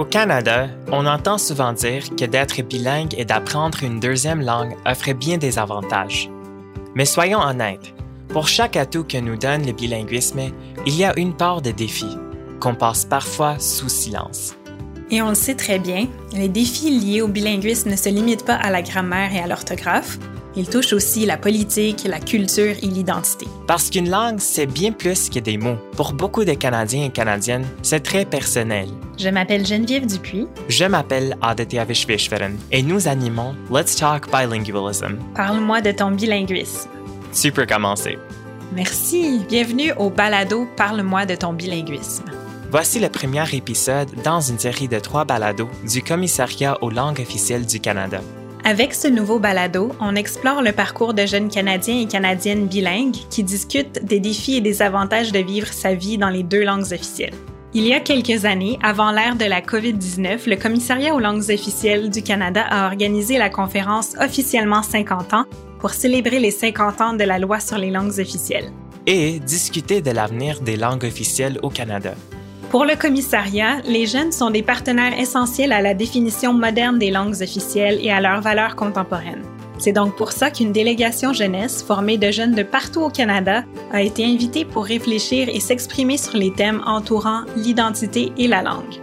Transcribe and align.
Au 0.00 0.06
Canada, 0.06 0.68
on 0.90 1.04
entend 1.04 1.36
souvent 1.36 1.74
dire 1.74 2.04
que 2.16 2.24
d'être 2.24 2.62
bilingue 2.62 3.14
et 3.18 3.26
d'apprendre 3.26 3.82
une 3.82 4.00
deuxième 4.00 4.40
langue 4.40 4.74
offre 4.86 5.12
bien 5.12 5.36
des 5.36 5.58
avantages. 5.58 6.30
Mais 6.94 7.04
soyons 7.04 7.38
honnêtes, 7.38 7.92
pour 8.30 8.48
chaque 8.48 8.76
atout 8.76 9.04
que 9.04 9.18
nous 9.18 9.36
donne 9.36 9.66
le 9.66 9.72
bilinguisme, 9.72 10.40
il 10.86 10.96
y 10.96 11.04
a 11.04 11.12
une 11.18 11.36
part 11.36 11.60
de 11.60 11.70
défis 11.70 12.16
qu'on 12.60 12.74
passe 12.74 13.04
parfois 13.04 13.58
sous 13.58 13.90
silence. 13.90 14.56
Et 15.10 15.20
on 15.20 15.28
le 15.28 15.34
sait 15.34 15.54
très 15.54 15.78
bien, 15.78 16.08
les 16.32 16.48
défis 16.48 16.98
liés 16.98 17.20
au 17.20 17.28
bilinguisme 17.28 17.90
ne 17.90 17.96
se 17.96 18.08
limitent 18.08 18.46
pas 18.46 18.54
à 18.54 18.70
la 18.70 18.80
grammaire 18.80 19.34
et 19.34 19.40
à 19.40 19.46
l'orthographe, 19.46 20.18
ils 20.56 20.68
touchent 20.68 20.92
aussi 20.92 21.26
la 21.26 21.36
politique, 21.36 22.04
la 22.04 22.18
culture 22.18 22.74
et 22.82 22.86
l'identité. 22.86 23.46
Parce 23.66 23.90
qu'une 23.90 24.10
langue, 24.10 24.40
c'est 24.40 24.66
bien 24.66 24.92
plus 24.92 25.28
que 25.28 25.38
des 25.38 25.56
mots. 25.56 25.76
Pour 25.96 26.12
beaucoup 26.12 26.44
de 26.44 26.54
Canadiens 26.54 27.04
et 27.04 27.10
Canadiennes, 27.10 27.66
c'est 27.82 28.00
très 28.00 28.24
personnel. 28.24 28.88
Je 29.18 29.28
m'appelle 29.28 29.64
Geneviève 29.66 30.06
Dupuis. 30.06 30.46
Je 30.68 30.84
m'appelle 30.84 31.36
Aditya 31.42 31.84
Vishveshwaran 31.84 32.52
et 32.72 32.82
nous 32.82 33.06
animons 33.06 33.54
Let's 33.70 33.96
Talk 33.96 34.30
Bilingualism. 34.30 35.18
Parle-moi 35.34 35.80
de 35.80 35.92
ton 35.92 36.10
bilinguisme. 36.10 36.88
Tu 37.32 37.52
peux 37.52 37.66
commencer. 37.66 38.18
Merci. 38.72 39.40
Bienvenue 39.48 39.92
au 39.98 40.10
balado 40.10 40.66
Parle-moi 40.76 41.26
de 41.26 41.34
ton 41.34 41.52
bilinguisme. 41.52 42.24
Voici 42.70 43.00
le 43.00 43.08
premier 43.08 43.44
épisode 43.52 44.08
dans 44.24 44.40
une 44.40 44.58
série 44.58 44.86
de 44.86 45.00
trois 45.00 45.24
balados 45.24 45.68
du 45.88 46.02
Commissariat 46.02 46.78
aux 46.82 46.90
langues 46.90 47.20
officielles 47.20 47.66
du 47.66 47.80
Canada. 47.80 48.20
Avec 48.64 48.92
ce 48.92 49.08
nouveau 49.08 49.38
balado, 49.38 49.92
on 50.00 50.14
explore 50.14 50.60
le 50.60 50.72
parcours 50.72 51.14
de 51.14 51.24
jeunes 51.24 51.48
Canadiens 51.48 52.00
et 52.00 52.06
Canadiennes 52.06 52.66
bilingues 52.66 53.16
qui 53.30 53.42
discutent 53.42 54.04
des 54.04 54.20
défis 54.20 54.56
et 54.56 54.60
des 54.60 54.82
avantages 54.82 55.32
de 55.32 55.38
vivre 55.38 55.72
sa 55.72 55.94
vie 55.94 56.18
dans 56.18 56.28
les 56.28 56.42
deux 56.42 56.62
langues 56.62 56.92
officielles. 56.92 57.34
Il 57.72 57.86
y 57.86 57.94
a 57.94 58.00
quelques 58.00 58.44
années, 58.44 58.78
avant 58.82 59.12
l'ère 59.12 59.36
de 59.36 59.44
la 59.44 59.60
COVID-19, 59.62 60.48
le 60.48 60.56
Commissariat 60.56 61.14
aux 61.14 61.20
langues 61.20 61.50
officielles 61.50 62.10
du 62.10 62.22
Canada 62.22 62.62
a 62.68 62.86
organisé 62.86 63.38
la 63.38 63.48
conférence 63.48 64.14
Officiellement 64.20 64.82
50 64.82 65.34
ans 65.34 65.44
pour 65.78 65.90
célébrer 65.90 66.38
les 66.38 66.50
50 66.50 67.00
ans 67.00 67.12
de 67.14 67.24
la 67.24 67.38
loi 67.38 67.60
sur 67.60 67.78
les 67.78 67.90
langues 67.90 68.18
officielles. 68.18 68.72
Et 69.06 69.38
discuter 69.38 70.02
de 70.02 70.10
l'avenir 70.10 70.60
des 70.60 70.76
langues 70.76 71.04
officielles 71.04 71.58
au 71.62 71.70
Canada. 71.70 72.14
Pour 72.70 72.84
le 72.84 72.94
commissariat, 72.94 73.80
les 73.84 74.06
jeunes 74.06 74.30
sont 74.30 74.50
des 74.50 74.62
partenaires 74.62 75.18
essentiels 75.18 75.72
à 75.72 75.82
la 75.82 75.92
définition 75.92 76.52
moderne 76.52 77.00
des 77.00 77.10
langues 77.10 77.42
officielles 77.42 77.98
et 78.00 78.12
à 78.12 78.20
leurs 78.20 78.42
valeurs 78.42 78.76
contemporaines. 78.76 79.42
C'est 79.78 79.92
donc 79.92 80.14
pour 80.14 80.30
ça 80.30 80.52
qu'une 80.52 80.70
délégation 80.70 81.32
jeunesse 81.32 81.82
formée 81.82 82.16
de 82.16 82.30
jeunes 82.30 82.54
de 82.54 82.62
partout 82.62 83.00
au 83.00 83.08
Canada 83.08 83.64
a 83.92 84.02
été 84.02 84.24
invitée 84.24 84.64
pour 84.64 84.84
réfléchir 84.84 85.48
et 85.48 85.58
s'exprimer 85.58 86.16
sur 86.16 86.36
les 86.36 86.52
thèmes 86.52 86.80
entourant 86.86 87.40
l'identité 87.56 88.30
et 88.38 88.46
la 88.46 88.62
langue. 88.62 89.00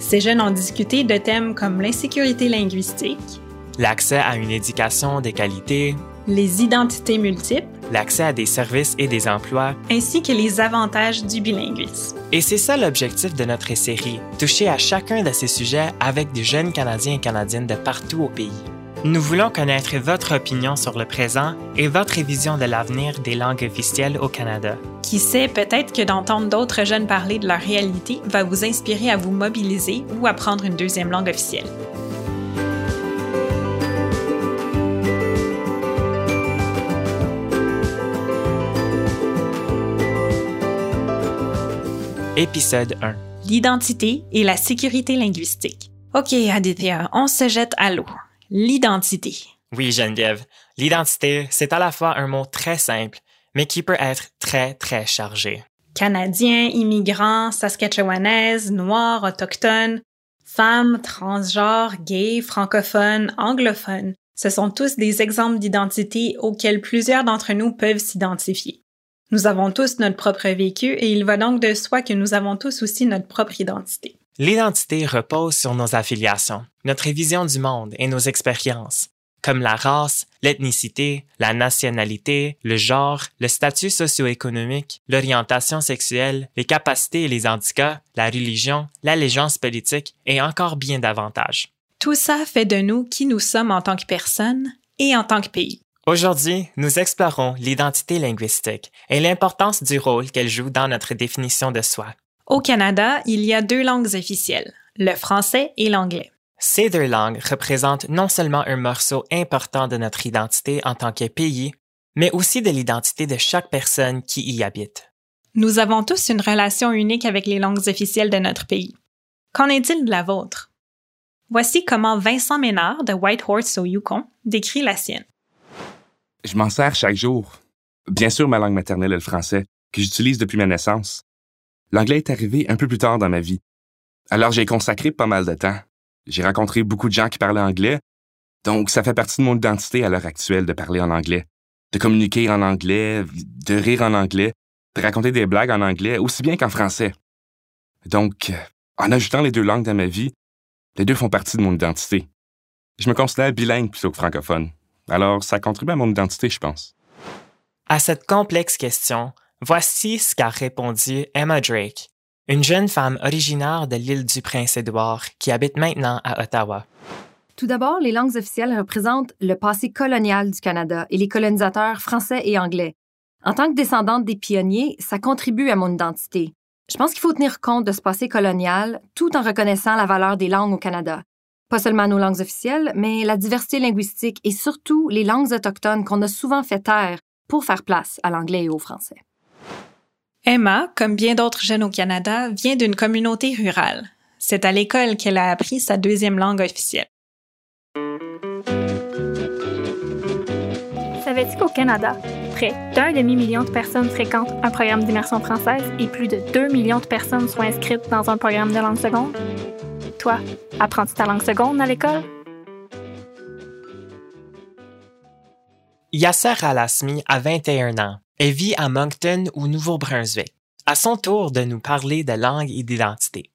Ces 0.00 0.20
jeunes 0.20 0.40
ont 0.40 0.50
discuté 0.50 1.04
de 1.04 1.16
thèmes 1.16 1.54
comme 1.54 1.80
l'insécurité 1.80 2.48
linguistique, 2.48 3.40
l'accès 3.78 4.18
à 4.18 4.34
une 4.34 4.50
éducation 4.50 5.20
de 5.20 5.30
qualité, 5.30 5.94
les 6.26 6.64
identités 6.64 7.18
multiples, 7.18 7.68
l'accès 7.92 8.24
à 8.24 8.32
des 8.32 8.46
services 8.46 8.96
et 8.98 9.06
des 9.06 9.28
emplois, 9.28 9.74
ainsi 9.88 10.20
que 10.20 10.32
les 10.32 10.60
avantages 10.60 11.24
du 11.24 11.40
bilinguisme. 11.40 12.13
Et 12.34 12.40
c'est 12.40 12.58
ça 12.58 12.76
l'objectif 12.76 13.32
de 13.32 13.44
notre 13.44 13.76
série, 13.76 14.18
toucher 14.40 14.68
à 14.68 14.76
chacun 14.76 15.22
de 15.22 15.30
ces 15.30 15.46
sujets 15.46 15.92
avec 16.00 16.32
des 16.32 16.42
jeunes 16.42 16.72
Canadiens 16.72 17.12
et 17.12 17.20
Canadiennes 17.20 17.68
de 17.68 17.76
partout 17.76 18.24
au 18.24 18.28
pays. 18.28 18.50
Nous 19.04 19.22
voulons 19.22 19.50
connaître 19.50 19.96
votre 19.98 20.34
opinion 20.34 20.74
sur 20.74 20.98
le 20.98 21.04
présent 21.04 21.54
et 21.76 21.86
votre 21.86 22.20
vision 22.22 22.58
de 22.58 22.64
l'avenir 22.64 23.20
des 23.20 23.36
langues 23.36 23.62
officielles 23.62 24.18
au 24.18 24.26
Canada. 24.26 24.76
Qui 25.00 25.20
sait, 25.20 25.46
peut-être 25.46 25.92
que 25.92 26.02
d'entendre 26.02 26.48
d'autres 26.48 26.84
jeunes 26.84 27.06
parler 27.06 27.38
de 27.38 27.46
leur 27.46 27.60
réalité 27.60 28.20
va 28.24 28.42
vous 28.42 28.64
inspirer 28.64 29.10
à 29.10 29.16
vous 29.16 29.30
mobiliser 29.30 30.02
ou 30.20 30.26
apprendre 30.26 30.64
une 30.64 30.74
deuxième 30.74 31.12
langue 31.12 31.28
officielle. 31.28 31.68
Épisode 42.36 42.96
1. 43.00 43.14
L'identité 43.46 44.24
et 44.32 44.42
la 44.42 44.56
sécurité 44.56 45.14
linguistique. 45.14 45.92
OK, 46.14 46.32
Aditya, 46.32 47.08
on 47.12 47.28
se 47.28 47.46
jette 47.46 47.74
à 47.76 47.94
l'eau. 47.94 48.06
L'identité. 48.50 49.36
Oui, 49.76 49.92
Geneviève. 49.92 50.44
L'identité, 50.76 51.46
c'est 51.52 51.72
à 51.72 51.78
la 51.78 51.92
fois 51.92 52.18
un 52.18 52.26
mot 52.26 52.44
très 52.44 52.76
simple, 52.76 53.20
mais 53.54 53.66
qui 53.66 53.84
peut 53.84 53.96
être 54.00 54.30
très, 54.40 54.74
très 54.74 55.06
chargé. 55.06 55.62
Canadien, 55.94 56.70
immigrant, 56.70 57.52
saskatchewanaise, 57.52 58.72
noir, 58.72 59.22
autochtone, 59.22 60.00
femme, 60.44 61.00
transgenre, 61.04 61.94
gay, 62.04 62.40
francophone, 62.40 63.32
anglophone. 63.38 64.14
Ce 64.34 64.50
sont 64.50 64.70
tous 64.70 64.96
des 64.96 65.22
exemples 65.22 65.60
d'identité 65.60 66.34
auxquels 66.40 66.80
plusieurs 66.80 67.22
d'entre 67.22 67.52
nous 67.52 67.70
peuvent 67.70 67.98
s'identifier. 67.98 68.83
Nous 69.34 69.48
avons 69.48 69.72
tous 69.72 69.98
notre 69.98 70.14
propre 70.14 70.48
vécu 70.50 70.92
et 70.92 71.10
il 71.10 71.24
va 71.24 71.36
donc 71.36 71.60
de 71.60 71.74
soi 71.74 72.02
que 72.02 72.12
nous 72.12 72.34
avons 72.34 72.56
tous 72.56 72.84
aussi 72.84 73.04
notre 73.04 73.26
propre 73.26 73.60
identité. 73.60 74.14
L'identité 74.38 75.06
repose 75.06 75.56
sur 75.56 75.74
nos 75.74 75.96
affiliations, 75.96 76.64
notre 76.84 77.08
vision 77.08 77.44
du 77.44 77.58
monde 77.58 77.96
et 77.98 78.06
nos 78.06 78.20
expériences, 78.20 79.08
comme 79.42 79.60
la 79.60 79.74
race, 79.74 80.26
l'ethnicité, 80.44 81.24
la 81.40 81.52
nationalité, 81.52 82.58
le 82.62 82.76
genre, 82.76 83.24
le 83.40 83.48
statut 83.48 83.90
socio-économique, 83.90 85.02
l'orientation 85.08 85.80
sexuelle, 85.80 86.48
les 86.56 86.64
capacités 86.64 87.24
et 87.24 87.28
les 87.28 87.48
handicaps, 87.48 87.98
la 88.14 88.26
religion, 88.26 88.86
l'allégeance 89.02 89.58
politique 89.58 90.14
et 90.26 90.40
encore 90.40 90.76
bien 90.76 91.00
davantage. 91.00 91.72
Tout 91.98 92.14
ça 92.14 92.44
fait 92.46 92.66
de 92.66 92.80
nous 92.82 93.02
qui 93.02 93.26
nous 93.26 93.40
sommes 93.40 93.72
en 93.72 93.82
tant 93.82 93.96
que 93.96 94.06
personnes 94.06 94.68
et 95.00 95.16
en 95.16 95.24
tant 95.24 95.40
que 95.40 95.48
pays. 95.48 95.80
Aujourd'hui, 96.06 96.68
nous 96.76 96.98
explorons 96.98 97.54
l'identité 97.54 98.18
linguistique 98.18 98.92
et 99.08 99.20
l'importance 99.20 99.82
du 99.82 99.98
rôle 99.98 100.30
qu'elle 100.30 100.50
joue 100.50 100.68
dans 100.68 100.86
notre 100.86 101.14
définition 101.14 101.72
de 101.72 101.80
soi. 101.80 102.08
Au 102.46 102.60
Canada, 102.60 103.22
il 103.24 103.40
y 103.40 103.54
a 103.54 103.62
deux 103.62 103.82
langues 103.82 104.14
officielles, 104.14 104.74
le 104.96 105.14
français 105.14 105.72
et 105.78 105.88
l'anglais. 105.88 106.30
Ces 106.58 106.90
deux 106.90 107.06
langues 107.06 107.40
représentent 107.42 108.06
non 108.10 108.28
seulement 108.28 108.64
un 108.66 108.76
morceau 108.76 109.24
important 109.32 109.88
de 109.88 109.96
notre 109.96 110.26
identité 110.26 110.82
en 110.84 110.94
tant 110.94 111.12
que 111.12 111.26
pays, 111.26 111.72
mais 112.16 112.30
aussi 112.32 112.60
de 112.60 112.70
l'identité 112.70 113.26
de 113.26 113.38
chaque 113.38 113.70
personne 113.70 114.22
qui 114.22 114.42
y 114.42 114.62
habite. 114.62 115.10
Nous 115.54 115.78
avons 115.78 116.02
tous 116.02 116.28
une 116.28 116.42
relation 116.42 116.92
unique 116.92 117.24
avec 117.24 117.46
les 117.46 117.58
langues 117.58 117.88
officielles 117.88 118.30
de 118.30 118.38
notre 118.38 118.66
pays. 118.66 118.94
Qu'en 119.54 119.68
est-il 119.68 120.04
de 120.04 120.10
la 120.10 120.22
vôtre? 120.22 120.70
Voici 121.48 121.86
comment 121.86 122.18
Vincent 122.18 122.58
Ménard 122.58 123.04
de 123.04 123.14
Whitehorse 123.14 123.78
au 123.78 123.86
Yukon 123.86 124.24
décrit 124.44 124.82
la 124.82 124.96
sienne. 124.96 125.24
Je 126.44 126.56
m'en 126.56 126.68
sers 126.68 126.94
chaque 126.94 127.16
jour. 127.16 127.60
Bien 128.10 128.28
sûr, 128.28 128.48
ma 128.48 128.58
langue 128.58 128.74
maternelle 128.74 129.12
est 129.12 129.16
le 129.16 129.20
français, 129.20 129.64
que 129.92 130.02
j'utilise 130.02 130.36
depuis 130.36 130.58
ma 130.58 130.66
naissance. 130.66 131.22
L'anglais 131.90 132.18
est 132.18 132.30
arrivé 132.30 132.66
un 132.68 132.76
peu 132.76 132.86
plus 132.86 132.98
tard 132.98 133.18
dans 133.18 133.30
ma 133.30 133.40
vie. 133.40 133.60
Alors 134.30 134.52
j'ai 134.52 134.66
consacré 134.66 135.10
pas 135.10 135.26
mal 135.26 135.46
de 135.46 135.54
temps. 135.54 135.78
J'ai 136.26 136.42
rencontré 136.42 136.82
beaucoup 136.82 137.08
de 137.08 137.14
gens 137.14 137.28
qui 137.28 137.38
parlaient 137.38 137.60
anglais, 137.60 138.00
donc 138.64 138.90
ça 138.90 139.02
fait 139.02 139.14
partie 139.14 139.40
de 139.40 139.46
mon 139.46 139.56
identité 139.56 140.04
à 140.04 140.08
l'heure 140.08 140.26
actuelle 140.26 140.66
de 140.66 140.72
parler 140.72 141.00
en 141.00 141.10
anglais, 141.10 141.46
de 141.92 141.98
communiquer 141.98 142.48
en 142.50 142.62
anglais, 142.62 143.24
de 143.24 143.74
rire 143.74 144.02
en 144.02 144.14
anglais, 144.14 144.52
de 144.96 145.02
raconter 145.02 145.32
des 145.32 145.46
blagues 145.46 145.70
en 145.70 145.82
anglais, 145.82 146.18
aussi 146.18 146.42
bien 146.42 146.56
qu'en 146.56 146.70
français. 146.70 147.12
Donc, 148.06 148.52
en 148.96 149.12
ajoutant 149.12 149.42
les 149.42 149.52
deux 149.52 149.62
langues 149.62 149.84
dans 149.84 149.94
ma 149.94 150.06
vie, 150.06 150.32
les 150.96 151.04
deux 151.04 151.14
font 151.14 151.28
partie 151.28 151.56
de 151.56 151.62
mon 151.62 151.74
identité. 151.74 152.28
Je 152.98 153.08
me 153.08 153.14
considère 153.14 153.52
bilingue 153.52 153.90
plutôt 153.90 154.10
que 154.10 154.16
francophone. 154.16 154.70
Alors, 155.10 155.42
ça 155.44 155.60
contribue 155.60 155.92
à 155.92 155.96
mon 155.96 156.08
identité, 156.08 156.48
je 156.48 156.58
pense. 156.58 156.94
À 157.88 157.98
cette 157.98 158.26
complexe 158.26 158.76
question, 158.76 159.32
voici 159.60 160.18
ce 160.18 160.34
qu'a 160.34 160.48
répondu 160.48 161.26
Emma 161.34 161.60
Drake, 161.60 162.10
une 162.48 162.64
jeune 162.64 162.88
femme 162.88 163.18
originaire 163.22 163.86
de 163.86 163.96
l'île 163.96 164.24
du 164.24 164.40
Prince-Édouard 164.40 165.24
qui 165.38 165.50
habite 165.50 165.76
maintenant 165.76 166.20
à 166.24 166.42
Ottawa. 166.42 166.86
Tout 167.56 167.66
d'abord, 167.66 168.00
les 168.00 168.10
langues 168.10 168.36
officielles 168.36 168.76
représentent 168.76 169.32
le 169.40 169.54
passé 169.54 169.92
colonial 169.92 170.50
du 170.50 170.60
Canada 170.60 171.06
et 171.10 171.18
les 171.18 171.28
colonisateurs 171.28 172.00
français 172.00 172.42
et 172.44 172.58
anglais. 172.58 172.96
En 173.44 173.52
tant 173.52 173.68
que 173.68 173.76
descendante 173.76 174.24
des 174.24 174.36
pionniers, 174.36 174.96
ça 174.98 175.18
contribue 175.18 175.70
à 175.70 175.76
mon 175.76 175.92
identité. 175.92 176.54
Je 176.90 176.96
pense 176.96 177.12
qu'il 177.12 177.20
faut 177.20 177.32
tenir 177.32 177.60
compte 177.60 177.84
de 177.84 177.92
ce 177.92 178.00
passé 178.00 178.28
colonial 178.28 179.00
tout 179.14 179.36
en 179.36 179.42
reconnaissant 179.42 179.94
la 179.96 180.06
valeur 180.06 180.36
des 180.36 180.48
langues 180.48 180.72
au 180.72 180.78
Canada. 180.78 181.22
Pas 181.68 181.78
seulement 181.78 182.06
nos 182.06 182.18
langues 182.18 182.40
officielles, 182.40 182.92
mais 182.94 183.24
la 183.24 183.36
diversité 183.36 183.78
linguistique 183.78 184.40
et 184.44 184.52
surtout 184.52 185.08
les 185.08 185.24
langues 185.24 185.52
autochtones 185.52 186.04
qu'on 186.04 186.22
a 186.22 186.28
souvent 186.28 186.62
fait 186.62 186.80
taire 186.80 187.18
pour 187.48 187.64
faire 187.64 187.82
place 187.82 188.20
à 188.22 188.30
l'anglais 188.30 188.64
et 188.64 188.68
au 188.68 188.78
français. 188.78 189.16
Emma, 190.44 190.92
comme 190.94 191.16
bien 191.16 191.34
d'autres 191.34 191.62
jeunes 191.62 191.84
au 191.84 191.90
Canada, 191.90 192.50
vient 192.50 192.76
d'une 192.76 192.94
communauté 192.94 193.54
rurale. 193.54 194.10
C'est 194.38 194.66
à 194.66 194.72
l'école 194.72 195.16
qu'elle 195.16 195.38
a 195.38 195.50
appris 195.50 195.80
sa 195.80 195.96
deuxième 195.96 196.38
langue 196.38 196.60
officielle. 196.60 197.06
Savais-tu 201.24 201.56
qu'au 201.56 201.68
Canada, 201.68 202.18
près 202.54 202.72
d'un 202.94 203.12
demi-million 203.12 203.64
de 203.64 203.70
personnes 203.70 204.10
fréquentent 204.10 204.52
un 204.62 204.70
programme 204.70 205.04
d'immersion 205.04 205.40
française 205.40 205.82
et 205.98 206.06
plus 206.06 206.28
de 206.28 206.40
2 206.52 206.68
millions 206.68 207.00
de 207.00 207.06
personnes 207.06 207.48
sont 207.48 207.62
inscrites 207.62 208.10
dans 208.10 208.28
un 208.28 208.36
programme 208.36 208.72
de 208.72 208.78
langue 208.78 208.98
seconde? 208.98 209.34
Toi, 210.24 210.40
apprends-tu 210.80 211.12
ta 211.12 211.26
langue 211.26 211.42
seconde 211.42 211.82
à 211.82 211.86
l'école? 211.86 212.22
Yasser 216.12 216.54
Alasmi 216.62 217.22
a 217.26 217.40
21 217.40 217.98
ans 217.98 218.20
et 218.38 218.50
vit 218.50 218.74
à 218.78 218.88
Moncton 218.88 219.44
au 219.52 219.68
Nouveau-Brunswick. 219.68 220.54
À 220.86 220.94
son 220.94 221.18
tour 221.18 221.50
de 221.50 221.60
nous 221.60 221.78
parler 221.78 222.24
de 222.24 222.32
langue 222.32 222.70
et 222.70 222.82
d'identité. 222.82 223.50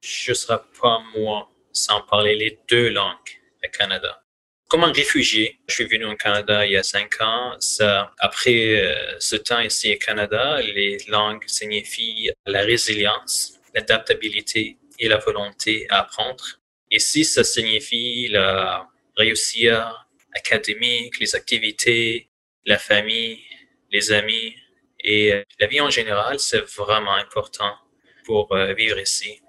Je 0.00 0.30
ne 0.30 0.34
serai 0.34 0.60
pas 0.80 1.02
moi 1.14 1.50
sans 1.72 2.00
parler 2.02 2.36
les 2.36 2.58
deux 2.70 2.88
langues 2.88 3.32
au 3.62 3.68
Canada. 3.70 4.22
Comme 4.66 4.84
un 4.84 4.92
réfugié, 4.92 5.60
je 5.68 5.74
suis 5.74 5.84
venu 5.84 6.06
au 6.06 6.16
Canada 6.16 6.64
il 6.64 6.72
y 6.72 6.76
a 6.78 6.82
cinq 6.82 7.20
ans. 7.20 7.52
Ça, 7.58 8.12
après 8.18 8.80
euh, 8.80 9.18
ce 9.18 9.36
temps 9.36 9.60
ici 9.60 9.94
au 9.94 9.98
Canada, 9.98 10.62
les 10.62 10.96
langues 11.08 11.44
signifient 11.46 12.30
la 12.46 12.62
résilience, 12.62 13.60
l'adaptabilité 13.74 14.78
et 15.00 15.08
la 15.08 15.18
volonté 15.18 15.86
à 15.90 16.02
apprendre. 16.02 16.44
Ici, 16.90 17.24
ça 17.24 17.42
signifie 17.42 18.28
la 18.28 18.88
réussite 19.16 19.72
académique, 20.34 21.18
les 21.18 21.34
activités, 21.34 22.30
la 22.64 22.78
famille, 22.78 23.40
les 23.90 24.12
amis 24.12 24.54
et 25.02 25.32
euh, 25.32 25.42
la 25.58 25.66
vie 25.66 25.80
en 25.80 25.90
général, 25.90 26.38
c'est 26.38 26.64
vraiment 26.76 27.14
important 27.14 27.72
pour 28.24 28.52
euh, 28.52 28.74
vivre 28.74 28.98
ici. 28.98 29.40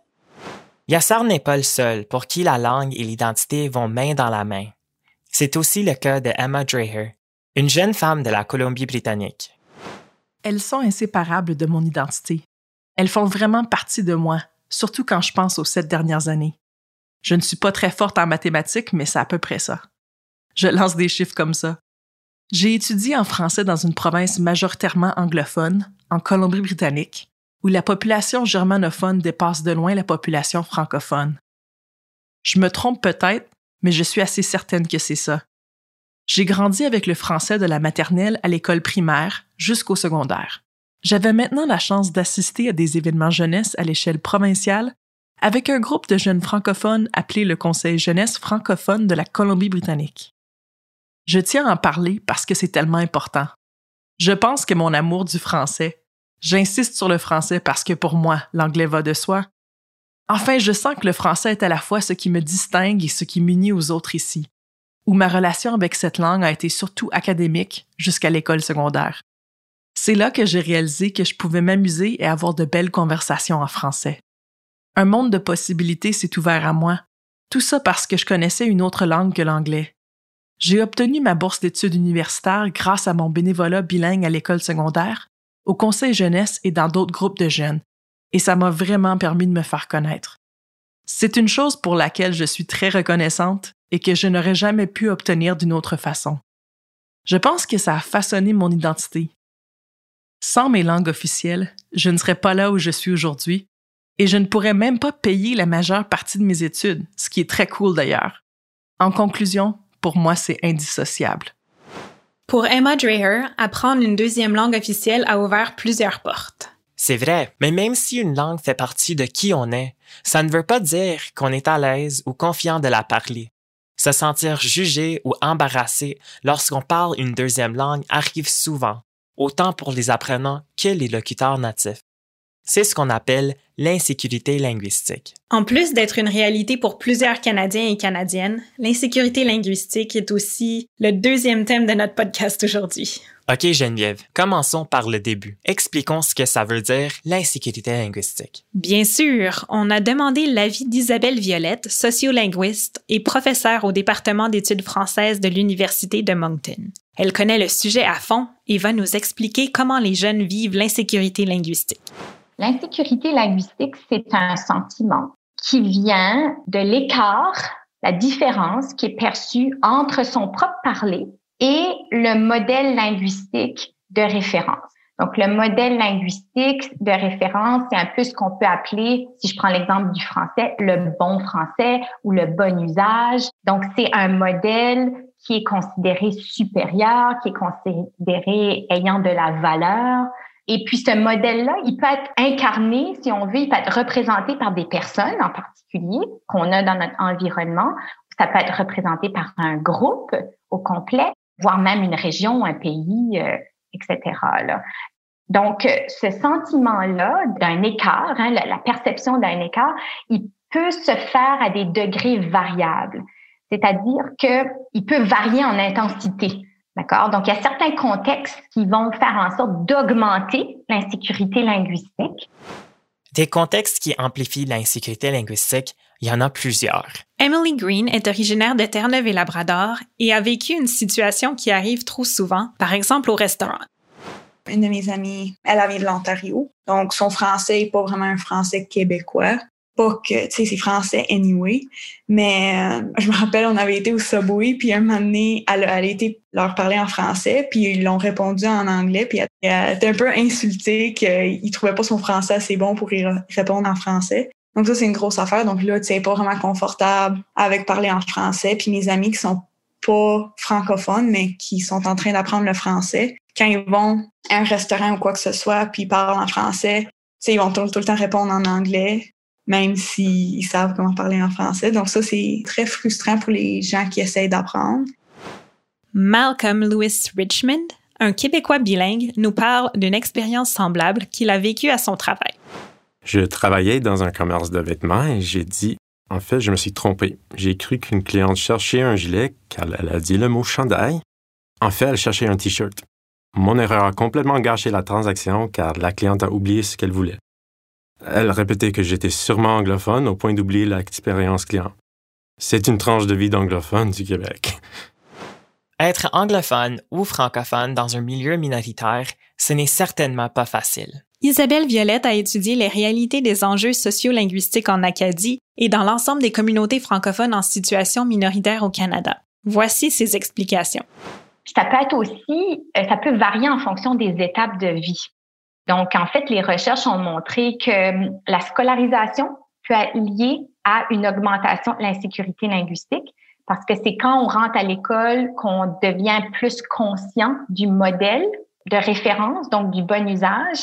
Yassar 0.88 1.24
n'est 1.24 1.40
pas 1.40 1.58
le 1.58 1.64
seul 1.64 2.06
pour 2.06 2.26
qui 2.28 2.44
la 2.44 2.58
langue 2.58 2.96
et 2.96 3.04
l'identité 3.04 3.70
vont 3.70 3.88
main 3.88 4.14
dans 4.14 4.30
la 4.30 4.44
main. 4.44 4.68
C'est 5.32 5.56
aussi 5.56 5.84
le 5.84 5.94
cas 5.94 6.20
de 6.20 6.32
Emma 6.38 6.64
Dreher, 6.64 7.16
une 7.56 7.70
jeune 7.70 7.94
femme 7.94 8.24
de 8.24 8.30
la 8.30 8.44
Colombie-Britannique. 8.44 9.52
Elles 10.44 10.60
sont 10.60 10.80
inséparables 10.80 11.56
de 11.56 11.66
mon 11.66 11.82
identité. 11.86 12.42
Elles 12.98 13.08
font 13.08 13.26
vraiment 13.26 13.64
partie 13.64 14.04
de 14.04 14.16
moi, 14.16 14.42
surtout 14.72 15.06
quand 15.06 15.22
je 15.22 15.34
pense 15.34 15.60
aux 15.60 15.66
sept 15.66 15.88
dernières 15.88 16.28
années. 16.28 16.56
Je 17.22 17.36
ne 17.36 17.42
suis 17.42 17.58
pas 17.58 17.72
très 17.72 17.92
forte 17.92 18.18
en 18.18 18.26
mathématiques, 18.26 18.94
mais 18.94 19.06
c'est 19.06 19.20
à 19.20 19.26
peu 19.26 19.38
près 19.38 19.60
ça. 19.60 19.84
Je 20.56 20.68
lance 20.68 20.96
des 20.96 21.08
chiffres 21.08 21.36
comme 21.36 21.54
ça. 21.54 21.80
J'ai 22.52 22.74
étudié 22.74 23.16
en 23.16 23.24
français 23.24 23.64
dans 23.64 23.76
une 23.76 23.94
province 23.94 24.40
majoritairement 24.40 25.14
anglophone, 25.16 25.94
en 26.10 26.20
Colombie-Britannique, 26.20 27.30
où 27.64 27.68
la 27.68 27.84
population 27.84 28.44
germanophone 28.44 29.20
dépasse 29.20 29.64
de 29.64 29.72
loin 29.72 29.94
la 29.94 30.04
population 30.04 30.64
francophone. 30.64 31.38
Je 32.44 32.60
me 32.60 32.70
trompe 32.70 33.02
peut-être, 33.02 33.50
mais 33.84 33.92
je 33.92 34.04
suis 34.04 34.22
assez 34.22 34.42
certaine 34.42 34.88
que 34.88 34.98
c'est 34.98 35.16
ça. 35.16 35.44
J'ai 36.28 36.46
grandi 36.46 36.86
avec 36.86 37.08
le 37.08 37.14
français 37.14 37.60
de 37.60 37.66
la 37.66 37.80
maternelle 37.80 38.40
à 38.44 38.48
l'école 38.48 38.82
primaire 38.82 39.46
jusqu'au 39.58 39.96
secondaire. 39.96 40.64
J'avais 41.04 41.34
maintenant 41.34 41.66
la 41.66 41.80
chance 41.80 42.12
d'assister 42.12 42.70
à 42.70 42.74
des 42.74 42.98
événements 42.98 43.32
jeunesse 43.32 43.76
à 43.78 43.84
l'échelle 43.84 44.20
provinciale 44.20 44.94
avec 45.42 45.70
un 45.70 45.80
groupe 45.80 46.08
de 46.08 46.18
jeunes 46.18 46.42
francophones 46.42 47.10
appelé 47.14 47.44
le 47.44 47.56
Conseil 47.56 47.98
jeunesse 47.98 48.38
francophone 48.38 49.08
de 49.08 49.16
la 49.16 49.26
Colombie-Britannique. 49.26 50.36
Je 51.26 51.40
tiens 51.40 51.68
à 51.68 51.74
en 51.74 51.78
parler 51.78 52.22
parce 52.26 52.46
que 52.46 52.54
c'est 52.54 52.68
tellement 52.68 53.00
important. 53.00 53.48
Je 54.20 54.32
pense 54.32 54.66
que 54.66 54.76
mon 54.76 54.94
amour 54.94 55.26
du 55.26 55.40
français, 55.40 56.04
j'insiste 56.42 56.96
sur 56.96 57.10
le 57.10 57.18
français 57.18 57.60
parce 57.60 57.84
que 57.84 57.94
pour 57.94 58.16
moi, 58.16 58.44
l'anglais 58.54 58.86
va 58.86 59.02
de 59.02 59.14
soi. 59.14 59.48
Enfin, 60.30 60.60
je 60.60 60.72
sens 60.72 60.96
que 60.96 61.08
le 61.08 61.14
français 61.14 61.52
est 61.52 61.64
à 61.64 61.70
la 61.70 61.80
fois 61.80 62.02
ce 62.02 62.14
qui 62.14 62.30
me 62.30 62.40
distingue 62.40 63.04
et 63.04 63.08
ce 63.08 63.24
qui 63.24 63.42
m'unit 63.42 63.72
aux 63.72 63.90
autres 63.90 64.14
ici, 64.14 64.48
où 65.08 65.16
ma 65.16 65.28
relation 65.28 65.74
avec 65.74 65.96
cette 65.96 66.20
langue 66.20 66.44
a 66.44 66.52
été 66.52 66.70
surtout 66.70 67.10
académique 67.12 67.88
jusqu'à 67.98 68.30
l'école 68.30 68.62
secondaire. 68.62 69.22
C'est 70.04 70.16
là 70.16 70.32
que 70.32 70.48
j'ai 70.48 70.62
réalisé 70.62 71.14
que 71.14 71.24
je 71.24 71.36
pouvais 71.36 71.62
m'amuser 71.62 72.20
et 72.20 72.26
avoir 72.26 72.56
de 72.56 72.66
belles 72.66 72.90
conversations 72.90 73.62
en 73.62 73.68
français. 73.68 74.20
Un 74.96 75.06
monde 75.06 75.30
de 75.30 75.38
possibilités 75.38 76.12
s'est 76.12 76.40
ouvert 76.40 76.66
à 76.66 76.74
moi, 76.74 77.04
tout 77.52 77.62
ça 77.62 77.80
parce 77.80 78.08
que 78.08 78.18
je 78.18 78.26
connaissais 78.26 78.66
une 78.66 78.82
autre 78.82 79.06
langue 79.06 79.32
que 79.32 79.44
l'anglais. 79.44 79.94
J'ai 80.58 80.82
obtenu 80.82 81.22
ma 81.22 81.36
bourse 81.36 81.60
d'études 81.60 81.94
universitaires 81.94 82.72
grâce 82.72 83.08
à 83.08 83.14
mon 83.14 83.30
bénévolat 83.30 83.84
bilingue 83.84 84.26
à 84.26 84.32
l'école 84.32 84.60
secondaire, 84.60 85.28
au 85.66 85.76
conseil 85.76 86.16
jeunesse 86.16 86.60
et 86.64 86.72
dans 86.72 86.88
d'autres 86.88 87.14
groupes 87.14 87.38
de 87.38 87.48
jeunes, 87.48 87.82
et 88.32 88.40
ça 88.40 88.56
m'a 88.56 88.72
vraiment 88.72 89.20
permis 89.20 89.46
de 89.46 89.54
me 89.54 89.62
faire 89.62 89.88
connaître. 89.88 90.38
C'est 91.06 91.38
une 91.38 91.48
chose 91.48 91.80
pour 91.80 91.94
laquelle 91.94 92.34
je 92.34 92.46
suis 92.46 92.66
très 92.66 92.90
reconnaissante 92.90 93.74
et 93.92 94.00
que 94.00 94.16
je 94.16 94.26
n'aurais 94.26 94.56
jamais 94.56 94.88
pu 94.88 95.12
obtenir 95.12 95.56
d'une 95.58 95.74
autre 95.74 95.96
façon. 95.96 96.40
Je 97.24 97.38
pense 97.38 97.68
que 97.68 97.78
ça 97.78 97.98
a 97.98 98.00
façonné 98.00 98.52
mon 98.52 98.72
identité. 98.72 99.30
Sans 100.44 100.70
mes 100.70 100.84
langues 100.84 101.08
officielles, 101.08 101.74
je 101.94 102.10
ne 102.10 102.18
serais 102.18 102.36
pas 102.36 102.56
là 102.56 102.72
où 102.72 102.80
je 102.80 102.90
suis 102.90 103.12
aujourd'hui 103.12 103.68
et 104.18 104.26
je 104.26 104.38
ne 104.38 104.46
pourrais 104.46 104.74
même 104.74 104.98
pas 104.98 105.12
payer 105.12 105.56
la 105.56 105.68
majeure 105.68 106.10
partie 106.10 106.40
de 106.40 106.44
mes 106.44 106.64
études, 106.64 107.06
ce 107.16 107.30
qui 107.30 107.40
est 107.40 107.50
très 107.50 107.68
cool 107.68 107.96
d'ailleurs. 107.96 108.44
En 109.00 109.12
conclusion, 109.12 109.78
pour 110.02 110.18
moi, 110.18 110.36
c'est 110.36 110.58
indissociable. 110.64 111.54
Pour 112.48 112.66
Emma 112.66 112.96
Dreher, 112.96 113.46
apprendre 113.58 114.02
une 114.02 114.16
deuxième 114.16 114.56
langue 114.56 114.76
officielle 114.76 115.24
a 115.28 115.40
ouvert 115.40 115.76
plusieurs 115.76 116.22
portes. 116.22 116.72
C'est 116.96 117.18
vrai, 117.18 117.56
mais 117.62 117.72
même 117.72 117.96
si 117.96 118.18
une 118.18 118.36
langue 118.36 118.60
fait 118.60 118.74
partie 118.74 119.16
de 119.16 119.26
qui 119.26 119.54
on 119.54 119.72
est, 119.72 119.96
ça 120.24 120.44
ne 120.44 120.52
veut 120.52 120.64
pas 120.64 120.80
dire 120.80 121.22
qu'on 121.36 121.52
est 121.52 121.68
à 121.68 121.78
l'aise 121.78 122.24
ou 122.26 122.34
confiant 122.34 122.80
de 122.80 122.88
la 122.88 123.04
parler. 123.04 123.52
Se 123.98 124.12
sentir 124.12 124.60
jugé 124.60 125.22
ou 125.24 125.34
embarrassé 125.42 126.20
lorsqu'on 126.44 126.82
parle 126.82 127.16
une 127.20 127.34
deuxième 127.34 127.76
langue 127.76 128.04
arrive 128.10 128.50
souvent, 128.50 129.02
autant 129.42 129.74
pour 129.74 129.92
les 129.92 130.10
apprenants 130.12 130.62
que 130.78 130.90
les 130.90 131.08
locuteurs 131.08 131.58
natifs. 131.58 132.02
C'est 132.64 132.84
ce 132.84 132.94
qu'on 132.94 133.10
appelle 133.10 133.56
l'insécurité 133.80 134.60
linguistique. 134.60 135.34
En 135.50 135.64
plus 135.64 135.94
d'être 135.94 136.20
une 136.20 136.30
réalité 136.30 136.78
pour 136.78 137.00
plusieurs 137.00 137.42
Canadiens 137.42 137.88
et 137.88 137.98
Canadiennes, 137.98 138.62
l'insécurité 138.78 139.44
linguistique 139.44 140.16
est 140.16 140.30
aussi 140.30 140.88
le 141.00 141.12
deuxième 141.12 141.66
thème 141.66 141.88
de 141.88 141.94
notre 141.94 142.14
podcast 142.14 142.64
aujourd'hui. 142.64 143.20
OK 143.52 143.74
Geneviève, 143.74 144.22
commençons 144.36 144.86
par 144.86 145.10
le 145.10 145.20
début. 145.20 145.58
Expliquons 145.66 146.22
ce 146.22 146.36
que 146.36 146.46
ça 146.46 146.64
veut 146.64 146.82
dire 146.82 147.12
l'insécurité 147.26 147.92
linguistique. 147.92 148.64
Bien 148.76 149.04
sûr, 149.04 149.66
on 149.68 149.90
a 149.90 150.00
demandé 150.00 150.46
l'avis 150.46 150.86
d'Isabelle 150.86 151.40
Violette, 151.40 151.90
sociolinguiste 151.92 153.04
et 153.10 153.20
professeure 153.20 153.84
au 153.84 153.92
département 153.92 154.50
d'études 154.50 154.84
françaises 154.84 155.40
de 155.40 155.50
l'Université 155.50 156.22
de 156.22 156.34
Moncton. 156.34 156.92
Elle 157.18 157.34
connaît 157.34 157.60
le 157.60 157.68
sujet 157.68 158.04
à 158.04 158.14
fond 158.14 158.48
et 158.68 158.78
va 158.78 158.94
nous 158.94 159.16
expliquer 159.16 159.72
comment 159.72 160.00
les 160.00 160.14
jeunes 160.14 160.44
vivent 160.44 160.76
l'insécurité 160.76 161.46
linguistique. 161.46 162.00
L'insécurité 162.58 163.32
linguistique, 163.34 163.96
c'est 164.10 164.34
un 164.34 164.56
sentiment 164.56 165.32
qui 165.62 165.82
vient 165.82 166.56
de 166.68 166.80
l'écart, 166.80 167.62
la 168.02 168.14
différence 168.14 168.94
qui 168.94 169.08
est 169.08 169.16
perçue 169.16 169.78
entre 169.82 170.26
son 170.26 170.48
propre 170.48 170.80
parler 170.84 171.28
et 171.60 171.86
le 172.12 172.40
modèle 172.40 172.96
linguistique 172.96 173.94
de 174.10 174.22
référence. 174.22 174.78
Donc, 175.20 175.38
le 175.38 175.54
modèle 175.54 175.98
linguistique 175.98 176.92
de 177.00 177.12
référence, 177.12 177.84
c'est 177.92 178.00
un 178.00 178.08
peu 178.16 178.24
ce 178.24 178.34
qu'on 178.34 178.58
peut 178.58 178.66
appeler, 178.66 179.28
si 179.38 179.50
je 179.50 179.56
prends 179.56 179.70
l'exemple 179.70 180.12
du 180.14 180.24
français, 180.24 180.74
le 180.80 181.12
bon 181.20 181.40
français 181.40 182.02
ou 182.24 182.32
le 182.32 182.48
bon 182.48 182.84
usage. 182.84 183.44
Donc, 183.66 183.84
c'est 183.96 184.10
un 184.14 184.30
modèle 184.30 185.12
qui 185.46 185.58
est 185.58 185.64
considéré 185.64 186.32
supérieur, 186.32 187.34
qui 187.42 187.50
est 187.50 187.54
considéré 187.54 188.86
ayant 188.90 189.20
de 189.20 189.30
la 189.30 189.52
valeur, 189.60 190.28
et 190.68 190.84
puis, 190.86 190.98
ce 190.98 191.18
modèle-là, 191.18 191.76
il 191.86 191.98
peut 191.98 192.06
être 192.06 192.32
incarné, 192.38 193.16
si 193.22 193.32
on 193.32 193.46
veut, 193.46 193.58
il 193.58 193.70
peut 193.70 193.76
être 193.76 193.98
représenté 193.98 194.56
par 194.56 194.72
des 194.72 194.86
personnes 194.86 195.42
en 195.42 195.50
particulier 195.50 196.26
qu'on 196.48 196.72
a 196.72 196.84
dans 196.84 196.96
notre 196.96 197.16
environnement. 197.20 197.94
Ça 198.38 198.48
peut 198.48 198.60
être 198.60 198.78
représenté 198.78 199.30
par 199.30 199.52
un 199.58 199.78
groupe 199.78 200.34
au 200.70 200.78
complet, 200.78 201.32
voire 201.60 201.78
même 201.78 202.04
une 202.04 202.16
région, 202.16 202.64
un 202.64 202.74
pays, 202.74 203.40
euh, 203.40 203.58
etc. 203.94 204.20
Là. 204.66 204.82
Donc, 205.50 205.86
ce 206.08 206.32
sentiment-là 206.32 207.44
d'un 207.60 207.84
écart, 207.84 208.36
hein, 208.38 208.52
la, 208.52 208.66
la 208.66 208.78
perception 208.78 209.40
d'un 209.40 209.60
écart, 209.60 209.94
il 210.30 210.44
peut 210.72 210.92
se 210.92 211.12
faire 211.12 211.58
à 211.60 211.70
des 211.70 211.84
degrés 211.84 212.40
variables. 212.40 213.24
C'est-à-dire 213.72 214.24
qu'il 214.38 215.06
peut 215.06 215.24
varier 215.24 215.64
en 215.64 215.78
intensité. 215.78 216.50
D'accord? 216.98 217.30
Donc, 217.30 217.48
il 217.48 217.54
y 217.54 217.58
a 217.58 217.62
certains 217.62 217.92
contextes 217.92 218.62
qui 218.74 218.86
vont 218.86 219.12
faire 219.14 219.36
en 219.36 219.56
sorte 219.56 219.86
d'augmenter 219.86 220.78
l'insécurité 220.90 221.62
linguistique. 221.62 222.50
Des 223.34 223.48
contextes 223.48 224.00
qui 224.00 224.14
amplifient 224.18 224.66
l'insécurité 224.66 225.32
linguistique, 225.32 225.96
il 226.20 226.28
y 226.28 226.32
en 226.32 226.42
a 226.42 226.50
plusieurs. 226.50 227.14
Emily 227.40 227.78
Green 227.78 228.10
est 228.10 228.28
originaire 228.28 228.76
de 228.76 228.86
Terre-Neuve 228.86 229.26
et 229.26 229.34
Labrador 229.34 229.98
et 230.20 230.34
a 230.34 230.42
vécu 230.42 230.74
une 230.74 230.88
situation 230.88 231.56
qui 231.56 231.72
arrive 231.72 232.04
trop 232.04 232.26
souvent, 232.26 232.70
par 232.78 232.94
exemple 232.94 233.32
au 233.32 233.36
restaurant. 233.36 233.80
Une 234.70 234.82
de 234.82 234.88
mes 234.88 235.10
amies, 235.10 235.56
elle 235.64 235.82
vient 235.90 236.00
de 236.00 236.06
l'Ontario, 236.06 236.72
donc 236.88 237.14
son 237.14 237.30
français 237.30 237.80
n'est 237.80 237.90
pas 237.90 238.04
vraiment 238.04 238.26
un 238.26 238.38
français 238.38 238.86
québécois 238.86 239.58
que, 240.10 240.36
c'est 240.50 240.78
français 240.78 241.26
anyway. 241.30 241.82
Mais 242.28 242.74
euh, 242.76 243.02
je 243.18 243.28
me 243.28 243.36
rappelle, 243.36 243.66
on 243.66 243.78
avait 243.78 243.98
été 243.98 244.14
au 244.14 244.20
Subway, 244.20 244.76
puis 244.76 244.94
un 244.94 245.02
moment 245.02 245.20
donné, 245.20 245.66
elle, 245.72 245.84
elle 245.84 245.90
a 245.90 246.02
été 246.04 246.42
leur 246.54 246.76
parler 246.76 246.98
en 246.98 247.08
français, 247.08 247.68
puis 247.70 247.92
ils 247.92 248.04
l'ont 248.04 248.18
répondu 248.18 248.66
en 248.66 248.88
anglais, 248.88 249.26
puis 249.26 249.40
elle, 249.62 249.96
était 249.96 250.08
un 250.08 250.14
peu 250.14 250.30
insultée 250.30 251.14
qu'ils 251.14 251.72
trouvaient 251.72 251.96
pas 251.96 252.04
son 252.04 252.18
français 252.18 252.56
assez 252.56 252.78
bon 252.78 252.96
pour 252.96 253.12
y 253.14 253.26
répondre 253.50 253.88
en 253.88 253.96
français. 253.96 254.50
Donc 254.76 254.88
ça, 254.88 254.96
c'est 254.96 255.06
une 255.06 255.12
grosse 255.12 255.40
affaire. 255.40 255.66
Donc 255.66 255.84
là, 255.84 256.00
tu 256.00 256.08
sais, 256.08 256.22
pas 256.22 256.34
vraiment 256.34 256.58
confortable 256.58 257.40
avec 257.56 257.86
parler 257.86 258.10
en 258.10 258.22
français. 258.22 258.76
Puis 258.76 258.90
mes 258.92 259.10
amis 259.10 259.32
qui 259.32 259.38
sont 259.38 259.62
pas 260.06 260.54
francophones, 260.58 261.30
mais 261.30 261.56
qui 261.58 261.80
sont 261.80 262.08
en 262.08 262.16
train 262.16 262.32
d'apprendre 262.34 262.66
le 262.66 262.74
français, 262.74 263.36
quand 263.58 263.66
ils 263.66 263.80
vont 263.80 264.24
à 264.50 264.58
un 264.58 264.64
restaurant 264.64 265.14
ou 265.14 265.18
quoi 265.18 265.34
que 265.34 265.40
ce 265.40 265.52
soit, 265.52 265.86
puis 265.88 266.04
ils 266.04 266.08
parlent 266.08 266.42
en 266.42 266.48
français, 266.48 267.04
tu 267.04 267.10
sais, 267.40 267.54
ils 267.54 267.60
vont 267.60 267.72
tout 267.72 267.82
le 267.84 268.06
temps 268.06 268.16
répondre 268.16 268.52
en 268.52 268.64
anglais, 268.66 269.34
même 269.68 269.96
s'ils 269.96 270.66
savent 270.66 270.94
comment 270.96 271.14
parler 271.14 271.42
en 271.42 271.50
français. 271.50 271.92
Donc 271.92 272.10
ça, 272.10 272.22
c'est 272.22 272.62
très 272.66 272.86
frustrant 272.86 273.38
pour 273.38 273.52
les 273.52 273.82
gens 273.82 274.08
qui 274.10 274.22
essayent 274.22 274.50
d'apprendre. 274.50 275.06
Malcolm 276.14 276.84
Lewis 276.84 277.30
Richmond, 277.38 277.88
un 278.20 278.34
Québécois 278.34 278.80
bilingue, 278.80 279.32
nous 279.38 279.52
parle 279.52 279.90
d'une 279.96 280.14
expérience 280.14 280.72
semblable 280.72 281.26
qu'il 281.28 281.50
a 281.50 281.58
vécue 281.58 281.90
à 281.90 281.98
son 281.98 282.18
travail. 282.18 282.54
Je 283.24 283.40
travaillais 283.42 284.00
dans 284.00 284.24
un 284.24 284.32
commerce 284.32 284.72
de 284.72 284.80
vêtements 284.80 285.26
et 285.26 285.42
j'ai 285.42 285.64
dit, 285.64 285.98
en 286.30 286.40
fait, 286.40 286.60
je 286.60 286.72
me 286.72 286.76
suis 286.76 286.94
trompé. 286.94 287.38
J'ai 287.56 287.78
cru 287.78 288.00
qu'une 288.00 288.24
cliente 288.24 288.56
cherchait 288.56 289.02
un 289.02 289.16
gilet 289.16 289.54
car 289.70 289.86
elle 290.00 290.10
a 290.10 290.20
dit 290.20 290.38
le 290.38 290.50
mot 290.50 290.64
chandail. 290.64 291.20
En 291.82 291.92
fait, 291.92 292.06
elle 292.06 292.18
cherchait 292.18 292.48
un 292.48 292.56
t-shirt. 292.56 293.04
Mon 293.56 293.78
erreur 293.78 294.06
a 294.06 294.12
complètement 294.14 294.60
gâché 294.60 294.92
la 294.92 295.04
transaction 295.04 295.68
car 295.68 295.94
la 295.98 296.14
cliente 296.14 296.44
a 296.44 296.52
oublié 296.52 296.84
ce 296.84 296.96
qu'elle 296.96 297.12
voulait. 297.12 297.38
Elle 298.26 298.52
répétait 298.52 298.92
que 298.92 299.04
j'étais 299.04 299.30
sûrement 299.30 299.78
anglophone 299.78 300.28
au 300.28 300.36
point 300.36 300.54
d'oublier 300.54 300.86
l'expérience 300.86 301.66
client. 301.66 301.94
C'est 302.58 302.88
une 302.88 302.98
tranche 302.98 303.26
de 303.26 303.36
vie 303.36 303.50
d'anglophone 303.50 304.12
du 304.12 304.24
Québec. 304.24 304.80
Être 306.00 306.30
anglophone 306.34 307.02
ou 307.12 307.24
francophone 307.26 307.94
dans 307.94 308.18
un 308.18 308.22
milieu 308.22 308.56
minoritaire, 308.58 309.28
ce 309.58 309.74
n'est 309.74 309.88
certainement 309.88 310.50
pas 310.50 310.66
facile. 310.66 311.24
Isabelle 311.44 311.88
Violette 311.88 312.28
a 312.28 312.34
étudié 312.34 312.76
les 312.76 312.88
réalités 312.88 313.42
des 313.42 313.64
enjeux 313.64 313.94
sociolinguistiques 313.94 314.90
en 314.90 315.02
Acadie 315.02 315.60
et 315.78 315.90
dans 315.90 316.04
l'ensemble 316.04 316.42
des 316.42 316.52
communautés 316.52 317.00
francophones 317.00 317.56
en 317.56 317.64
situation 317.64 318.26
minoritaire 318.26 318.84
au 318.84 318.92
Canada. 318.92 319.42
Voici 319.64 320.12
ses 320.12 320.36
explications. 320.36 321.06
Ça 321.76 321.86
peut 321.86 321.98
être 322.02 322.16
aussi, 322.16 322.84
euh, 322.98 323.04
ça 323.08 323.18
peut 323.18 323.36
varier 323.38 323.70
en 323.70 323.80
fonction 323.80 324.16
des 324.16 324.36
étapes 324.40 324.80
de 324.80 324.88
vie. 324.88 325.20
Donc, 325.88 326.10
en 326.16 326.26
fait, 326.28 326.50
les 326.50 326.62
recherches 326.62 327.08
ont 327.08 327.18
montré 327.18 327.78
que 327.78 328.10
hum, 328.10 328.40
la 328.48 328.60
scolarisation 328.62 329.50
peut 329.88 329.96
être 329.96 330.16
liée 330.16 330.60
à 330.84 331.06
une 331.10 331.28
augmentation 331.28 331.94
de 331.94 332.02
l'insécurité 332.04 332.68
linguistique 332.68 333.34
parce 333.68 333.86
que 333.86 333.96
c'est 333.96 334.18
quand 334.18 334.44
on 334.44 334.48
rentre 334.48 334.78
à 334.78 334.84
l'école 334.84 335.54
qu'on 335.56 335.96
devient 336.02 336.42
plus 336.54 336.82
conscient 336.82 337.56
du 337.70 337.88
modèle 337.88 338.46
de 338.90 338.98
référence, 338.98 339.70
donc 339.70 339.92
du 339.92 340.04
bon 340.04 340.28
usage, 340.28 340.80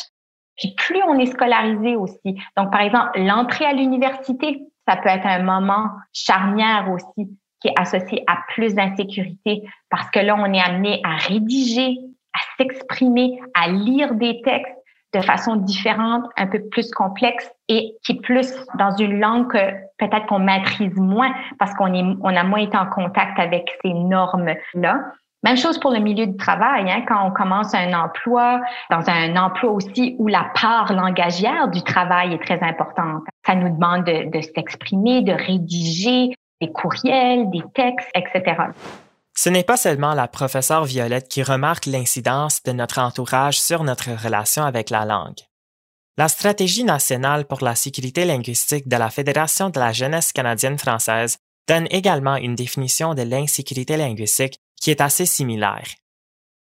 puis 0.56 0.74
plus 0.76 1.02
on 1.06 1.18
est 1.18 1.26
scolarisé 1.26 1.96
aussi. 1.96 2.36
Donc, 2.56 2.70
par 2.70 2.80
exemple, 2.80 3.10
l'entrée 3.16 3.66
à 3.66 3.72
l'université, 3.72 4.62
ça 4.86 4.96
peut 4.96 5.08
être 5.08 5.26
un 5.26 5.42
moment 5.42 5.90
charnière 6.12 6.88
aussi 6.90 7.28
qui 7.60 7.68
est 7.68 7.78
associé 7.78 8.24
à 8.26 8.38
plus 8.54 8.74
d'insécurité 8.74 9.62
parce 9.90 10.08
que 10.10 10.20
là, 10.20 10.36
on 10.38 10.52
est 10.52 10.60
amené 10.60 11.00
à 11.04 11.16
rédiger, 11.16 11.98
à 12.32 12.38
s'exprimer, 12.56 13.40
à 13.54 13.68
lire 13.68 14.14
des 14.14 14.40
textes 14.42 14.77
de 15.14 15.20
façon 15.20 15.56
différente, 15.56 16.24
un 16.36 16.46
peu 16.46 16.60
plus 16.70 16.90
complexe 16.90 17.50
et 17.68 17.94
qui 18.04 18.12
est 18.12 18.20
plus 18.20 18.54
dans 18.78 18.94
une 18.96 19.18
langue 19.18 19.50
que 19.50 19.58
peut-être 19.98 20.26
qu'on 20.26 20.38
maîtrise 20.38 20.94
moins 20.96 21.32
parce 21.58 21.74
qu'on 21.74 21.92
est, 21.94 22.04
on 22.22 22.36
a 22.36 22.44
moins 22.44 22.60
été 22.60 22.76
en 22.76 22.86
contact 22.86 23.38
avec 23.38 23.70
ces 23.82 23.94
normes-là. 23.94 25.00
Même 25.44 25.56
chose 25.56 25.78
pour 25.78 25.92
le 25.92 26.00
milieu 26.00 26.26
du 26.26 26.36
travail, 26.36 26.90
hein, 26.90 27.04
quand 27.06 27.24
on 27.24 27.30
commence 27.30 27.72
un 27.72 27.92
emploi, 27.94 28.60
dans 28.90 29.08
un 29.08 29.36
emploi 29.36 29.70
aussi 29.70 30.16
où 30.18 30.26
la 30.26 30.50
part 30.60 30.92
langagière 30.92 31.68
du 31.68 31.82
travail 31.82 32.34
est 32.34 32.42
très 32.42 32.60
importante. 32.62 33.22
Ça 33.46 33.54
nous 33.54 33.68
demande 33.68 34.04
de, 34.04 34.30
de 34.30 34.40
s'exprimer, 34.40 35.22
de 35.22 35.32
rédiger 35.32 36.34
des 36.60 36.72
courriels, 36.72 37.50
des 37.50 37.62
textes, 37.72 38.10
etc. 38.16 38.56
Ce 39.40 39.48
n'est 39.48 39.62
pas 39.62 39.76
seulement 39.76 40.14
la 40.14 40.26
professeure 40.26 40.84
Violette 40.84 41.28
qui 41.28 41.44
remarque 41.44 41.86
l'incidence 41.86 42.60
de 42.64 42.72
notre 42.72 42.98
entourage 42.98 43.60
sur 43.60 43.84
notre 43.84 44.10
relation 44.10 44.64
avec 44.64 44.90
la 44.90 45.04
langue. 45.04 45.38
La 46.16 46.26
stratégie 46.26 46.82
nationale 46.82 47.46
pour 47.46 47.62
la 47.62 47.76
sécurité 47.76 48.24
linguistique 48.24 48.88
de 48.88 48.96
la 48.96 49.10
Fédération 49.10 49.70
de 49.70 49.78
la 49.78 49.92
jeunesse 49.92 50.32
canadienne 50.32 50.76
française 50.76 51.38
donne 51.68 51.86
également 51.92 52.34
une 52.34 52.56
définition 52.56 53.14
de 53.14 53.22
l'insécurité 53.22 53.96
linguistique 53.96 54.58
qui 54.82 54.90
est 54.90 55.00
assez 55.00 55.24
similaire. 55.24 55.86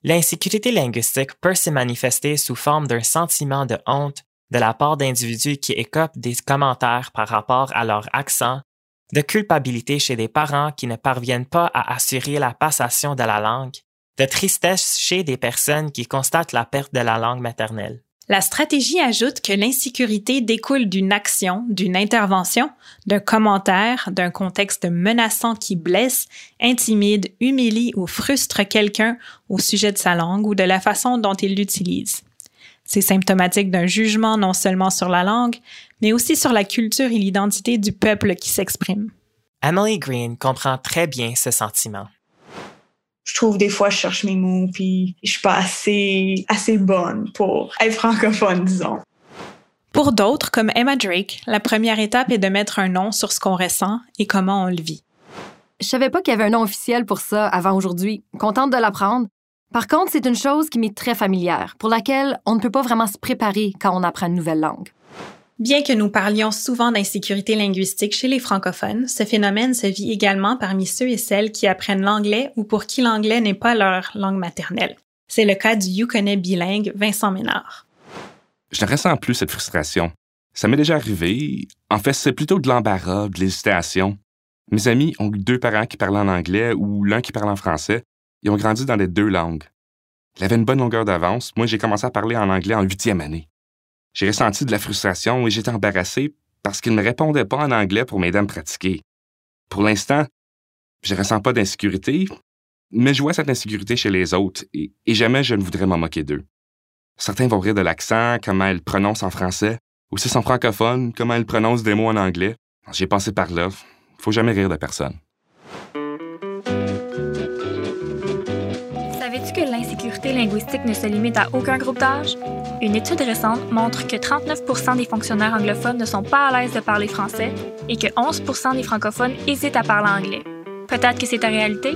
L'insécurité 0.03 0.71
linguistique 0.71 1.33
peut 1.41 1.55
se 1.55 1.71
manifester 1.71 2.37
sous 2.37 2.55
forme 2.55 2.85
d'un 2.85 3.01
sentiment 3.01 3.65
de 3.65 3.79
honte 3.87 4.21
de 4.51 4.59
la 4.59 4.75
part 4.75 4.97
d'individus 4.97 5.57
qui 5.57 5.71
écopent 5.71 6.19
des 6.19 6.35
commentaires 6.35 7.09
par 7.11 7.27
rapport 7.27 7.75
à 7.75 7.85
leur 7.85 8.07
accent, 8.13 8.61
de 9.13 9.21
culpabilité 9.21 9.99
chez 9.99 10.15
des 10.15 10.27
parents 10.27 10.71
qui 10.71 10.87
ne 10.87 10.95
parviennent 10.95 11.45
pas 11.45 11.69
à 11.73 11.93
assurer 11.93 12.39
la 12.39 12.53
passation 12.53 13.15
de 13.15 13.23
la 13.23 13.39
langue, 13.39 13.75
de 14.17 14.25
tristesse 14.25 14.97
chez 14.99 15.23
des 15.23 15.37
personnes 15.37 15.91
qui 15.91 16.05
constatent 16.05 16.51
la 16.51 16.65
perte 16.65 16.93
de 16.93 16.99
la 16.99 17.17
langue 17.17 17.41
maternelle. 17.41 18.01
La 18.29 18.41
stratégie 18.41 18.99
ajoute 18.99 19.39
que 19.39 19.53
l'insécurité 19.53 20.41
découle 20.41 20.89
d'une 20.89 21.13
action, 21.13 21.65
d'une 21.69 21.95
intervention, 21.95 22.69
d'un 23.05 23.19
commentaire, 23.19 24.09
d'un 24.11 24.31
contexte 24.31 24.85
menaçant 24.85 25.55
qui 25.55 25.77
blesse, 25.77 26.25
intimide, 26.61 27.33
humilie 27.39 27.93
ou 27.95 28.05
frustre 28.05 28.67
quelqu'un 28.67 29.17
au 29.47 29.59
sujet 29.59 29.93
de 29.93 29.97
sa 29.97 30.13
langue 30.13 30.45
ou 30.45 30.55
de 30.55 30.63
la 30.63 30.81
façon 30.81 31.17
dont 31.17 31.35
il 31.35 31.55
l'utilise. 31.55 32.21
C'est 32.83 33.01
symptomatique 33.01 33.71
d'un 33.71 33.85
jugement 33.85 34.37
non 34.37 34.53
seulement 34.53 34.89
sur 34.89 35.07
la 35.07 35.23
langue, 35.23 35.55
mais 36.01 36.13
aussi 36.13 36.35
sur 36.35 36.51
la 36.51 36.63
culture 36.63 37.11
et 37.11 37.17
l'identité 37.17 37.77
du 37.77 37.91
peuple 37.91 38.35
qui 38.35 38.49
s'exprime. 38.49 39.11
Emily 39.63 39.99
Green 39.99 40.37
comprend 40.37 40.77
très 40.77 41.07
bien 41.07 41.33
ce 41.35 41.51
sentiment 41.51 42.07
je 43.27 43.35
trouve 43.35 43.57
des 43.57 43.69
fois 43.69 43.89
je 43.89 43.97
cherche 43.97 44.23
mes 44.23 44.35
mots 44.35 44.67
puis 44.73 45.15
je 45.21 45.31
suis 45.31 45.41
pas 45.41 45.57
assez 45.57 46.45
assez 46.47 46.77
bonne 46.77 47.29
pour 47.33 47.73
être 47.79 47.93
francophone 47.93 48.65
disons. 48.65 48.99
Pour 49.91 50.13
d'autres 50.13 50.51
comme 50.51 50.71
Emma 50.75 50.95
Drake, 50.95 51.41
la 51.45 51.59
première 51.59 51.99
étape 51.99 52.31
est 52.31 52.37
de 52.37 52.47
mettre 52.47 52.79
un 52.79 52.87
nom 52.87 53.11
sur 53.11 53.31
ce 53.31 53.39
qu'on 53.39 53.55
ressent 53.55 53.99
et 54.17 54.27
comment 54.27 54.63
on 54.63 54.67
le 54.67 54.81
vit. 54.81 55.03
Je 55.81 55.87
savais 55.87 56.09
pas 56.09 56.21
qu'il 56.21 56.31
y 56.31 56.35
avait 56.35 56.45
un 56.45 56.51
nom 56.51 56.61
officiel 56.61 57.05
pour 57.05 57.19
ça 57.19 57.47
avant 57.47 57.75
aujourd'hui. 57.75 58.23
Contente 58.39 58.71
de 58.71 58.77
l'apprendre. 58.77 59.27
Par 59.73 59.87
contre, 59.87 60.11
c'est 60.11 60.25
une 60.25 60.35
chose 60.35 60.69
qui 60.69 60.79
m'est 60.79 60.95
très 60.95 61.13
familière, 61.13 61.75
pour 61.77 61.89
laquelle 61.89 62.39
on 62.45 62.55
ne 62.55 62.59
peut 62.59 62.69
pas 62.69 62.81
vraiment 62.81 63.07
se 63.07 63.17
préparer 63.17 63.73
quand 63.79 63.95
on 63.95 64.03
apprend 64.03 64.27
une 64.27 64.35
nouvelle 64.35 64.61
langue. 64.61 64.89
Bien 65.59 65.81
que 65.81 65.93
nous 65.93 66.09
parlions 66.09 66.51
souvent 66.51 66.91
d'insécurité 66.91 67.55
linguistique 67.55 68.13
chez 68.13 68.27
les 68.27 68.37
francophones, 68.37 69.07
ce 69.07 69.23
phénomène 69.23 69.73
se 69.73 69.87
vit 69.87 70.11
également 70.11 70.55
parmi 70.55 70.85
ceux 70.85 71.09
et 71.09 71.17
celles 71.17 71.51
qui 71.51 71.65
apprennent 71.65 72.03
l'anglais 72.03 72.51
ou 72.57 72.63
pour 72.63 72.85
qui 72.85 73.01
l'anglais 73.01 73.41
n'est 73.41 73.55
pas 73.55 73.73
leur 73.73 74.11
langue 74.13 74.37
maternelle. 74.37 74.95
C'est 75.27 75.45
le 75.45 75.55
cas 75.55 75.75
du 75.75 75.87
Yukonnais 75.87 76.37
bilingue 76.37 76.91
Vincent 76.95 77.31
Ménard. 77.31 77.87
Je 78.69 78.85
ne 78.85 78.91
ressens 78.91 79.17
plus 79.17 79.33
cette 79.33 79.49
frustration. 79.49 80.11
Ça 80.53 80.67
m'est 80.67 80.77
déjà 80.77 80.95
arrivé. 80.95 81.67
En 81.89 81.97
fait, 81.97 82.13
c'est 82.13 82.33
plutôt 82.33 82.59
de 82.59 82.67
l'embarras, 82.67 83.27
de 83.27 83.39
l'hésitation. 83.39 84.19
Mes 84.71 84.87
amis 84.87 85.15
ont 85.17 85.33
eu 85.33 85.39
deux 85.39 85.59
parents 85.59 85.87
qui 85.87 85.97
parlent 85.97 86.17
en 86.17 86.27
anglais 86.27 86.73
ou 86.73 87.03
l'un 87.03 87.21
qui 87.21 87.31
parle 87.31 87.49
en 87.49 87.55
français. 87.55 88.03
Ils 88.43 88.51
ont 88.51 88.57
grandi 88.57 88.85
dans 88.85 88.95
les 88.95 89.07
deux 89.07 89.27
langues. 89.27 89.63
Il 90.37 90.43
avait 90.43 90.55
une 90.55 90.65
bonne 90.65 90.79
longueur 90.79 91.03
d'avance. 91.03 91.51
Moi, 91.57 91.65
j'ai 91.65 91.79
commencé 91.79 92.05
à 92.05 92.11
parler 92.11 92.35
en 92.35 92.49
anglais 92.49 92.75
en 92.75 92.83
huitième 92.83 93.21
année. 93.21 93.47
J'ai 94.17 94.25
ressenti 94.25 94.65
de 94.65 94.71
la 94.71 94.79
frustration 94.79 95.45
et 95.45 95.51
j'étais 95.51 95.69
embarrassé 95.69 96.33
parce 96.63 96.81
qu'il 96.81 96.95
ne 96.95 97.03
répondait 97.03 97.45
pas 97.45 97.57
en 97.57 97.69
anglais 97.69 98.03
pour 98.03 98.19
m'aider 98.19 98.39
à 98.39 98.41
me 98.41 98.47
pratiquer. 98.47 99.01
Pour 99.69 99.83
l'instant, 99.83 100.25
je 101.03 101.13
ne 101.13 101.19
ressens 101.19 101.39
pas 101.39 101.53
d'insécurité, 101.53 102.25
mais 102.89 103.13
je 103.13 103.21
vois 103.21 103.33
cette 103.33 103.47
insécurité 103.47 103.95
chez 103.95 104.09
les 104.09 104.33
autres 104.33 104.65
et, 104.73 104.91
jamais 105.05 105.43
je 105.43 105.53
ne 105.53 105.61
voudrais 105.61 105.85
m'en 105.85 105.99
moquer 105.99 106.23
d'eux. 106.23 106.43
Certains 107.15 107.47
vont 107.47 107.59
rire 107.59 107.75
de 107.75 107.81
l'accent, 107.81 108.37
comment 108.43 108.65
elle 108.65 108.81
prononce 108.81 109.21
en 109.21 109.29
français, 109.29 109.77
ou 110.11 110.17
si 110.17 110.29
sont 110.29 110.41
francophones, 110.41 111.13
comment 111.13 111.35
elle 111.35 111.45
prononce 111.45 111.83
des 111.83 111.93
mots 111.93 112.07
en 112.07 112.15
anglais. 112.15 112.55
J'ai 112.93 113.05
passé 113.05 113.33
par 113.33 113.51
là. 113.51 113.69
Faut 114.17 114.31
jamais 114.31 114.53
rire 114.53 114.69
de 114.69 114.77
personne. 114.77 115.13
Savais-tu 119.19 119.53
que 119.53 119.69
l'insécurité 119.69 120.33
linguistique 120.33 120.85
ne 120.85 120.93
se 120.95 121.05
limite 121.05 121.37
à 121.37 121.49
aucun 121.53 121.77
groupe 121.77 121.99
d'âge? 121.99 122.35
Une 122.79 122.95
étude 122.95 123.21
récente 123.21 123.71
montre 123.71 124.05
que 124.05 124.15
39% 124.15 124.97
des 124.97 125.05
fonctionnaires 125.05 125.55
anglophones 125.55 125.97
ne 125.97 126.05
sont 126.05 126.21
pas 126.21 126.49
à 126.49 126.61
l'aise 126.61 126.73
de 126.73 126.79
parler 126.79 127.07
français 127.07 127.51
et 127.89 127.97
que 127.97 128.05
11% 128.05 128.75
des 128.75 128.83
francophones 128.83 129.33
hésitent 129.47 129.75
à 129.75 129.81
parler 129.81 130.25
anglais. 130.25 130.43
Peut-être 130.87 131.19
que 131.19 131.25
c'est 131.25 131.39
ta 131.39 131.47
réalité? 131.47 131.93